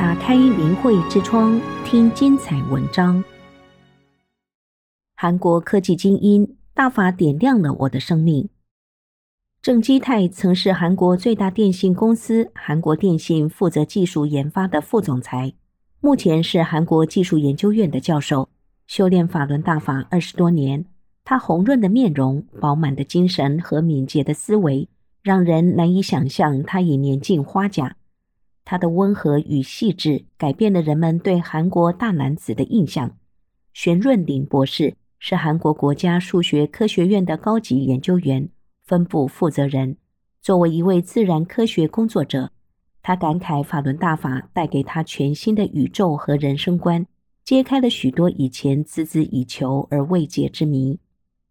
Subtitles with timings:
[0.00, 3.22] 打开灵慧之窗，听精彩文章。
[5.14, 8.48] 韩国科技精英大法点亮了我的生命。
[9.60, 15.52] 郑基泰曾是韩国最大电信公司韩国电信负责技术研发的副总裁，
[16.00, 18.48] 目前是韩国技术研究院的教授。
[18.86, 20.86] 修炼法轮大法二十多年，
[21.24, 24.88] 他红润的面容、饱满的精神和敏捷的思维，
[25.22, 27.96] 让人难以想象他已年近花甲。
[28.70, 33.16] 他的温和与细致改变了人们对韩国大男子的印象。
[33.72, 38.48] 玄润林博士是韩国国家数学科学院的高级研究员、
[38.84, 39.96] 分部负责人。
[40.40, 42.52] 作为一位自然科学工作者，
[43.02, 47.04] 他感慨法轮大法带给他全新的宇宙和人生观，
[47.42, 51.00] 揭开了许多以前孜孜以求而未解之谜。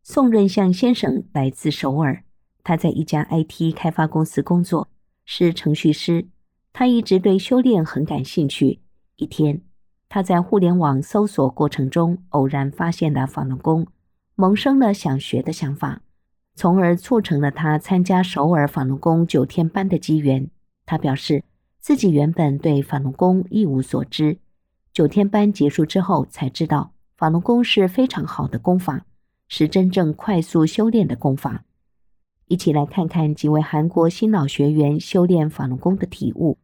[0.04, 2.24] 宋润相先生来自首尔，
[2.64, 4.88] 他在一家 IT 开发公司工作，
[5.26, 6.30] 是程序师。
[6.80, 8.80] 他一直对修炼很感兴趣。
[9.18, 9.60] 一天，
[10.08, 13.86] 他在互联网搜索过程中偶然发现了法轮功，
[14.36, 16.02] 萌生了想学的想法，
[16.56, 20.50] 从而促成了他参加首尔法轮功九天班的机缘。
[20.86, 21.44] 他表示
[21.82, 24.38] 自己原本对法轮功一无所知，
[24.94, 29.06] 九天班结束之后才知道法轮功是非常好的功法，
[29.50, 31.66] 是真正快速修炼的功法。
[32.48, 36.58] 一起来看看几位韩国新老学员修炼法轮功的体悟。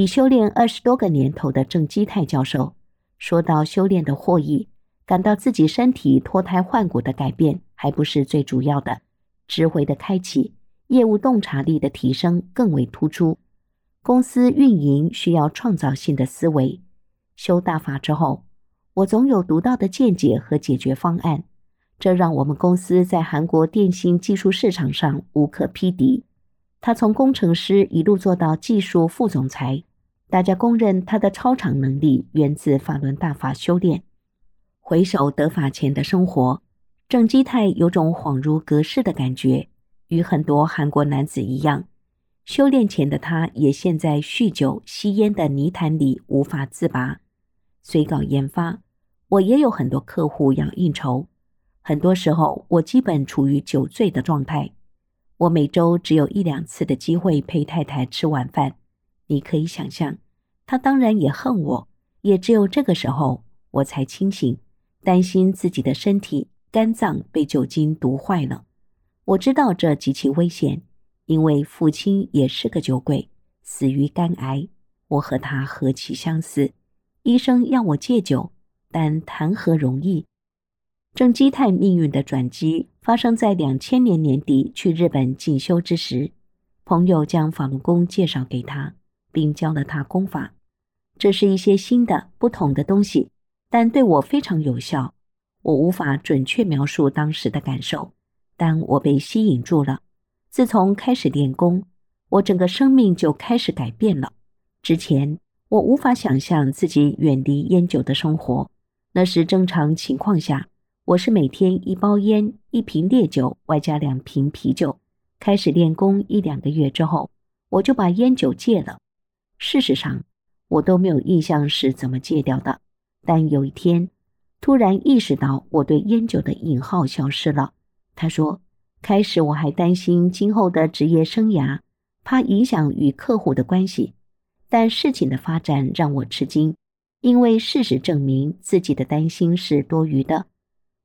[0.00, 2.74] 已修炼二十多个年头的郑基泰教授，
[3.18, 4.66] 说到修炼的获益，
[5.04, 9.02] 感到自己身体脱胎换骨的改变还不是最主要的，
[9.46, 10.54] 智慧的开启，
[10.86, 13.36] 业务洞察力的提升更为突出。
[14.02, 16.80] 公司运营需要创造性的思维。
[17.36, 18.44] 修大法之后，
[18.94, 21.44] 我总有独到的见解和解决方案，
[21.98, 26.24] 这让我们公司在韩国电信技术市场上无可匹敌。
[26.80, 29.84] 他从工程师一路做到技术副总裁，
[30.30, 34.04] 大家公认他的超常能力源自法轮大法修炼。
[34.78, 36.62] 回首得法前的生活，
[37.08, 39.68] 郑基泰有种恍如隔世的感觉，
[40.06, 41.84] 与很多韩国男子一样。
[42.44, 47.18] 修炼前的他，也陷在酗酒、吸烟的泥潭里无法自拔。
[47.82, 48.78] 随稿研发，
[49.30, 51.26] 我也有很多客户要应酬，
[51.82, 54.70] 很多时候我基本处于酒醉的状态。
[55.38, 58.76] 我每周只有一两次的机会陪太太吃晚饭。
[59.30, 60.18] 你可以想象，
[60.66, 61.88] 他当然也恨我，
[62.20, 64.58] 也只有这个时候我才清醒，
[65.02, 68.66] 担心自己的身体肝脏被酒精毒坏了。
[69.24, 70.82] 我知道这极其危险。
[71.26, 73.30] 因为父亲也是个酒鬼，
[73.62, 74.66] 死于肝癌。
[75.06, 76.72] 我和他何其相似，
[77.22, 78.50] 医生要我戒酒，
[78.90, 80.26] 但谈何容易？
[81.14, 86.32] 郑基泰命运的转机发生在两千年年底去日本进修之时，
[86.84, 88.96] 朋友将法轮功介绍给他，
[89.32, 90.52] 并教了他功法。
[91.18, 93.28] 这是一些新的、不同的东西，
[93.68, 95.14] 但对我非常有效。
[95.62, 98.12] 我无法准确描述当时的感受，
[98.56, 100.00] 但我被吸引住了。
[100.48, 101.84] 自从开始练功，
[102.30, 104.32] 我整个生命就开始改变了。
[104.82, 108.70] 之前我无法想象自己远离烟酒的生活，
[109.12, 110.68] 那时正常情况下，
[111.04, 114.98] 我是每天一包烟、一瓶烈酒，外加两瓶啤酒。
[115.38, 117.30] 开始练功一两个月之后，
[117.68, 118.98] 我就把烟酒戒了。
[119.60, 120.24] 事实上，
[120.66, 122.80] 我都没有印象是怎么戒掉的。
[123.24, 124.10] 但有一天，
[124.60, 127.74] 突然意识到我对烟酒的瘾号消失了。
[128.16, 128.60] 他说。
[129.02, 131.78] 开始我还担心今后的职业生涯，
[132.22, 134.12] 怕影响与客户的关系，
[134.68, 136.76] 但事情的发展让我吃惊，
[137.22, 140.44] 因为事实证明自己的担心是多余的。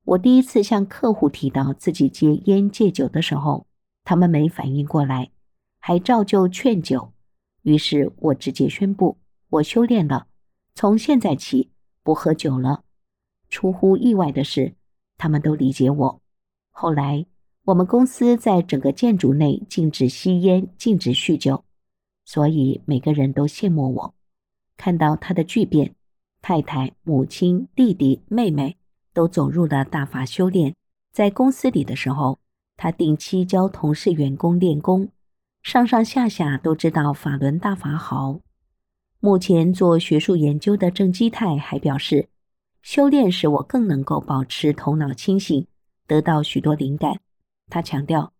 [0.03, 3.65] 我第一次向客户提到自己戒烟戒酒的时候，
[4.03, 5.31] 他们没反应过来，
[5.79, 7.13] 还照旧劝酒。
[7.65, 9.17] 于是我直接宣布
[9.49, 10.27] 我修炼了，
[10.73, 11.69] 从现在起
[12.01, 12.83] 不喝酒了。
[13.49, 14.73] 出乎意外的是，
[15.17, 16.21] 他们都理解我。
[16.71, 17.25] 后来。
[17.65, 21.65] 我们公司在整个建筑内禁止吸烟，禁止酗酒，
[22.23, 24.13] 所以每个人都羡慕我。
[24.77, 25.95] 看到他的巨变，
[26.43, 28.77] 太太、母亲、弟弟、妹妹
[29.15, 30.75] 都走入了大法修炼。
[31.11, 32.37] 在公司里的时候，
[32.77, 35.09] 他定期教同事员工练功，
[35.65, 38.39] 上上下下都知道法轮大法好。
[39.19, 42.29] 目前做学术研究的郑基泰还表示，
[42.83, 45.65] 修炼使我更能够保持头脑清醒，
[46.05, 47.19] 得到许多灵感。
[47.67, 48.31] 他强调，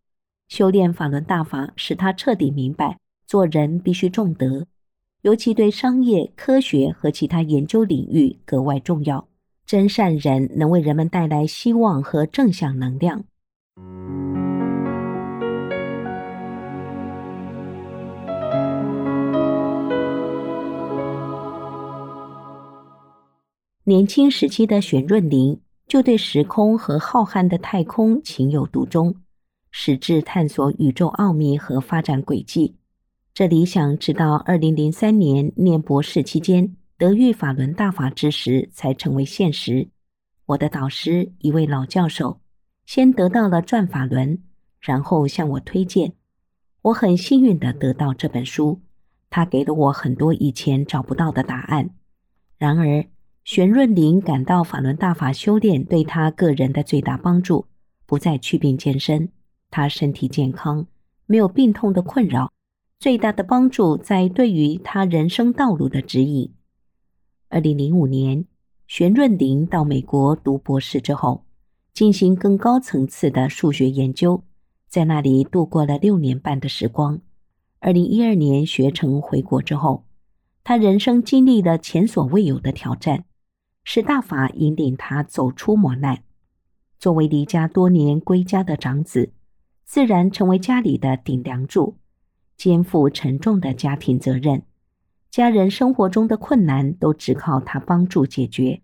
[0.49, 4.67] 修炼法轮大法使他彻底明白，做人必须重德，
[5.23, 9.27] 尤其对商业、科学和其他研究领域格外重要。
[9.65, 13.25] 真善人能为人们带来希望和正向能量。
[23.87, 29.17] 年轻时期的玄润林就对时空和浩瀚的太空情有独钟，
[29.69, 32.77] 矢志探索宇宙奥秘和发展轨迹。
[33.31, 39.89] 这理想直到二零零三年念博士期间得遇法轮大法之时才成为现实。
[40.47, 42.39] 我的导师一位老教授
[42.87, 44.37] 先得到了《转法轮》，
[44.79, 46.13] 然后向我推荐。
[46.81, 48.81] 我很幸运地得到这本书，
[49.29, 51.91] 他给了我很多以前找不到的答案。
[52.57, 53.05] 然而，
[53.45, 57.67] 玄润林感到法轮大法修炼对他个人的最大帮助，
[58.07, 59.29] 不再去病健身，
[59.69, 60.87] 他身体健康，
[61.27, 62.51] 没有病痛的困扰。
[62.97, 66.51] 最大的帮助在对于他人生道路的指引。
[67.49, 68.45] 二零零五年，
[68.87, 71.45] 玄润林到美国读博士之后，
[71.93, 74.43] 进行更高层次的数学研究，
[74.87, 77.21] 在那里度过了六年半的时光。
[77.79, 80.03] 二零一二年学成回国之后，
[80.63, 83.25] 他人生经历了前所未有的挑战。
[83.87, 86.23] 是大法引领他走出磨难。
[86.97, 89.31] 作为离家多年归家的长子，
[89.85, 91.97] 自然成为家里的顶梁柱，
[92.57, 94.63] 肩负沉重的家庭责任。
[95.29, 98.81] 家人生活中的困难都只靠他帮助解决，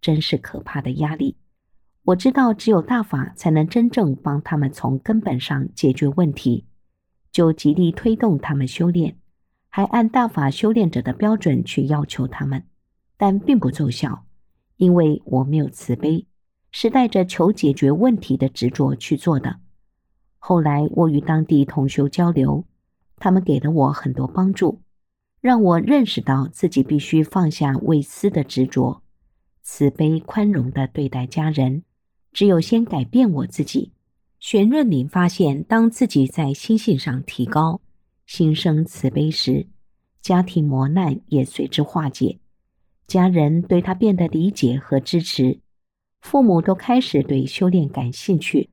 [0.00, 1.36] 真是可怕的压力。
[2.04, 6.66] 我知道，只有大法才能真正帮他们从根本上解决问题，
[7.32, 9.16] 就极力推动他们修炼，
[9.70, 12.62] 还按大法修炼者的标准去要求他们，
[13.16, 14.25] 但并不奏效。
[14.76, 16.26] 因为我没有慈悲，
[16.70, 19.60] 是带着求解决问题的执着去做的。
[20.38, 22.64] 后来我与当地同修交流，
[23.16, 24.80] 他们给了我很多帮助，
[25.40, 29.02] 让我认识到自己必须放下为私的执着，
[29.62, 31.82] 慈悲宽容的对待家人。
[32.32, 33.92] 只有先改变我自己。
[34.38, 37.80] 玄润林发现，当自己在心性上提高，
[38.26, 39.66] 心生慈悲时，
[40.20, 42.38] 家庭磨难也随之化解。
[43.06, 45.60] 家人对他变得理解和支持，
[46.20, 48.70] 父母都开始对修炼感兴趣。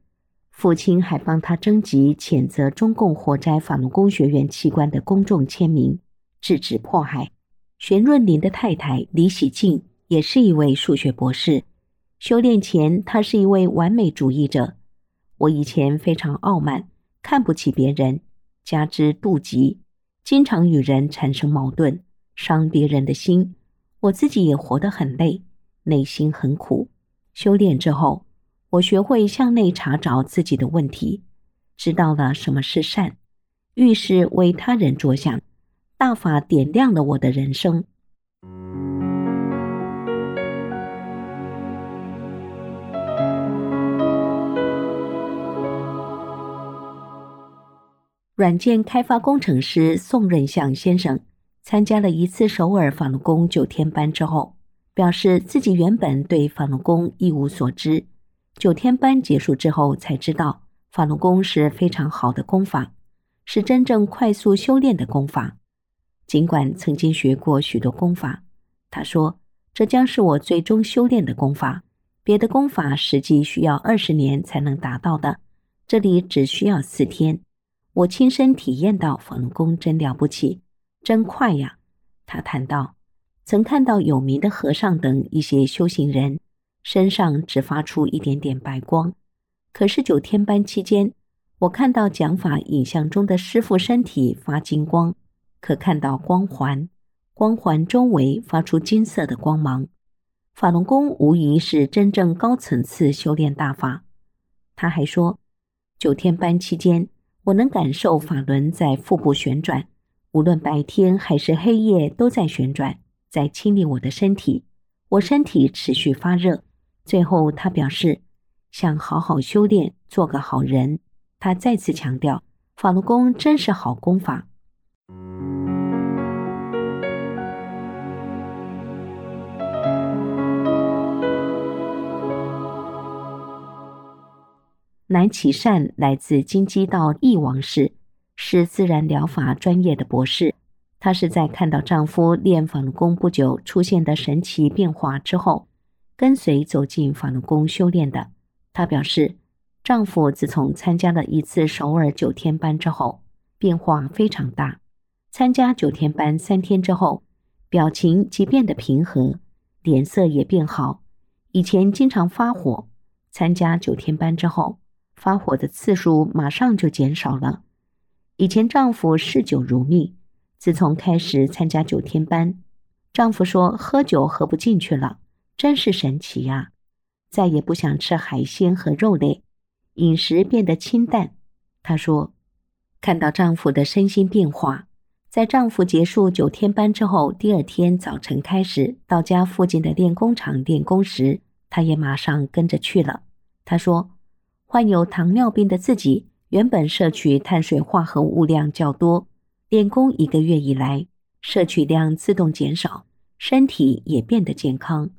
[0.50, 6.00] 父亲还帮他征集谴责中共火灾法轮功学员器官的公众签名，
[6.42, 7.32] 制止迫害。
[7.78, 11.64] 玄润林的太太李喜静也是一位数学博士。
[12.20, 14.78] 修炼前，她是一位完美主义者。
[15.38, 16.88] 我以前非常傲慢，
[17.22, 18.22] 看不起别人，
[18.64, 19.80] 加之妒忌，
[20.24, 22.00] 经常与人产生矛盾，
[22.36, 23.56] 伤别人的心。
[24.04, 25.44] 我自己也活得很累，
[25.84, 26.90] 内心很苦。
[27.34, 28.26] 修炼之后，
[28.72, 31.24] 我学会向内查找自己的问题，
[31.78, 33.16] 知道了什么是善，
[33.76, 35.40] 遇事为他人着想。
[35.98, 37.86] 大法点亮了我的人生。
[48.36, 51.18] 软件开发工程师宋润相先生。
[51.64, 54.58] 参加了一次首尔法轮功九天班之后，
[54.94, 58.06] 表示自己原本对法轮功一无所知。
[58.56, 62.92] 九天班结束之后，才知道法轮功是非常好的功法，
[63.46, 65.56] 是真正快速修炼的功法。
[66.28, 68.44] 尽管曾经学过许多功法，
[68.92, 69.40] 他说
[69.74, 71.84] 这将是我最终修炼的功法。
[72.26, 75.40] 别的功法实际需要二十年才能达到的，
[75.88, 77.40] 这里只需要四天。
[77.94, 80.63] 我亲身体验到法轮功真了不起。
[81.04, 81.80] 真快呀！
[82.26, 82.96] 他谈到，
[83.44, 86.40] 曾看到有名的和尚等一些修行人
[86.82, 89.14] 身上只发出一点点白光，
[89.74, 91.14] 可是九天班期间，
[91.60, 95.14] 我看到讲法影像中的师父身体发金光，
[95.60, 96.88] 可看到光环，
[97.34, 99.88] 光环周围发出金色的光芒。
[100.54, 104.06] 法轮功无疑是真正高层次修炼大法。
[104.76, 105.38] 他还说，
[106.00, 107.10] 九天班期间，
[107.44, 109.88] 我能感受法轮在腹部旋转。
[110.34, 112.98] 无论白天还是黑夜，都在旋转，
[113.30, 114.66] 在清理我的身体。
[115.10, 116.64] 我身体持续发热。
[117.06, 118.22] 最后，他表示
[118.72, 120.98] 想好好修炼，做个好人。
[121.40, 122.42] 他再次强调，
[122.76, 124.48] 法轮功真是好功法。
[135.06, 137.94] 南启善来自京畿道义王市。
[138.46, 140.54] 是自然疗法专业的博士，
[141.00, 145.70] 她是在看到丈夫练法轮功不久出现的神奇变化之后，
[146.18, 148.32] 跟随走进法轮功修炼的。
[148.74, 149.38] 她表示，
[149.82, 153.22] 丈夫自从参加了一次首尔九天班之后，
[153.58, 154.82] 变化非常大。
[155.32, 157.24] 参加九天班三天之后，
[157.70, 159.40] 表情即变得平和，
[159.82, 161.02] 脸色也变好，
[161.54, 162.90] 以前经常发火，
[163.32, 164.80] 参加九天班之后，
[165.16, 167.63] 发火的次数马上就减少了。
[168.44, 170.18] 以前丈夫嗜酒如命，
[170.58, 172.62] 自从开始参加九天班，
[173.14, 175.20] 丈夫说喝酒喝不进去了，
[175.56, 176.72] 真是神奇呀！
[177.30, 179.44] 再也不想吃海鲜和肉类，
[179.94, 181.36] 饮食变得清淡。
[181.82, 182.34] 她说，
[183.00, 184.88] 看到丈夫的身心变化。
[185.30, 193.22] 在丈夫结束九天班之后，第二天早晨开始到家附近的练功场练功时，她也马上跟着去了。
[193.64, 194.12] 她说
[194.68, 199.26] ：“患有糖尿病的自己，原本摄取碳水化合物量较多，
[199.70, 201.08] 练功一个月以来，
[201.42, 203.08] 摄取量自动减少，
[203.40, 205.10] 身体也变得健康。”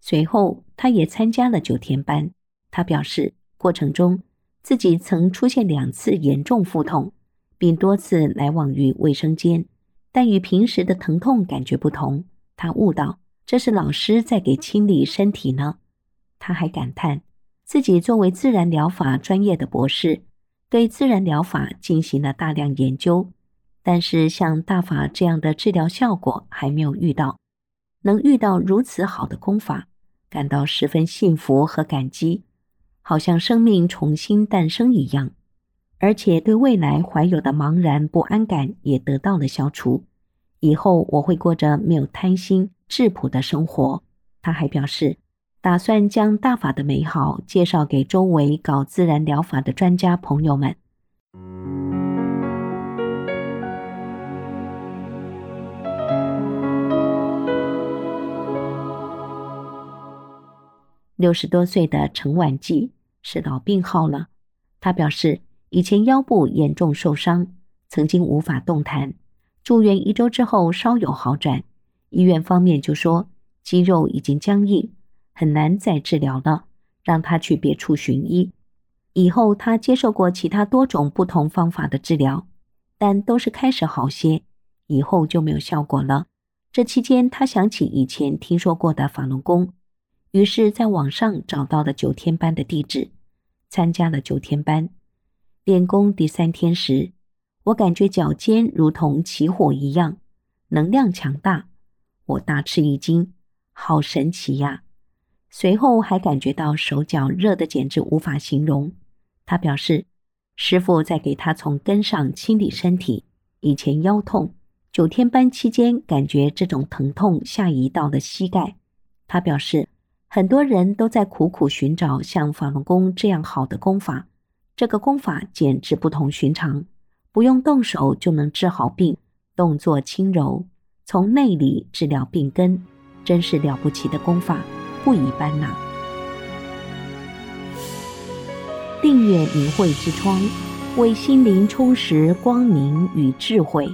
[0.00, 2.30] 随后，他也参加了九天班。
[2.70, 4.22] 他表示，过程中
[4.62, 7.12] 自己曾出现两次严重腹痛。
[7.58, 9.66] 并多次来往于卫生间，
[10.12, 12.24] 但与平时的疼痛感觉不同。
[12.56, 15.78] 他悟到这是老师在给清理身体呢。
[16.38, 17.22] 他还感叹
[17.64, 20.22] 自己作为自然疗法专业的博士，
[20.70, 23.32] 对自然疗法进行了大量研究，
[23.82, 27.38] 但是像大法这样的治疗效果还没有遇到。
[28.02, 29.88] 能遇到如此好的功法，
[30.30, 32.44] 感到十分幸福和感激，
[33.02, 35.32] 好像生命重新诞生一样。
[35.98, 40.04] 而且对未来怀有的茫然不安感也得到了消除。
[40.60, 44.02] 以后我会过着没有贪心、质朴的生活。
[44.40, 45.18] 他还表示，
[45.62, 50.74] 打算将大法的美好介绍给周围搞自然疗法的专家朋友们。
[61.16, 64.28] 六十多岁的陈婉季是老病号了，
[64.80, 65.40] 他表示。
[65.72, 67.46] 以前腰部严重受伤，
[67.88, 69.14] 曾经无法动弹，
[69.62, 71.62] 住院一周之后稍有好转。
[72.08, 73.28] 医院方面就说
[73.62, 74.90] 肌肉已经僵硬，
[75.40, 76.66] 很难再治疗了，
[77.02, 78.52] 让他去别处寻医。
[79.14, 82.46] 以后他接受过其他多种不同方法的治疗，
[82.98, 84.42] 但都是开始好些，
[84.86, 86.26] 以后就没有效果了。
[86.70, 89.72] 这期间，他想起以前听说过的法轮功，
[90.32, 93.08] 于是在网上找到了九天班的地址，
[93.70, 94.90] 参加了九天班。
[95.64, 97.12] 练功第三天时，
[97.64, 100.18] 我感觉脚尖如同起火一样，
[100.68, 101.68] 能量强大，
[102.26, 103.32] 我大吃一惊，
[103.72, 104.82] 好神奇呀！
[105.50, 108.92] 随后还感觉到手脚热得简直无法形容。
[109.44, 110.06] 他表示，
[110.54, 113.24] 师父在给他从根上清理身体。
[113.60, 114.54] 以前腰痛，
[114.92, 118.76] 九天班期间感觉这种疼痛下移到了膝盖。
[119.26, 119.88] 他表示，
[120.28, 124.28] 很多人都在苦苦寻找像法轮功这样好的功法。
[124.76, 126.84] 这个功法简直不同寻常，
[127.32, 129.16] 不用动手就能治好病，
[129.54, 130.64] 动作轻柔，
[131.04, 132.82] 从内里治疗病根，
[133.24, 134.58] 真是了不起的功法，
[135.04, 135.76] 不一般呐！
[139.02, 140.40] 订阅明慧之窗，
[140.96, 143.88] 为心灵充实光明与智慧。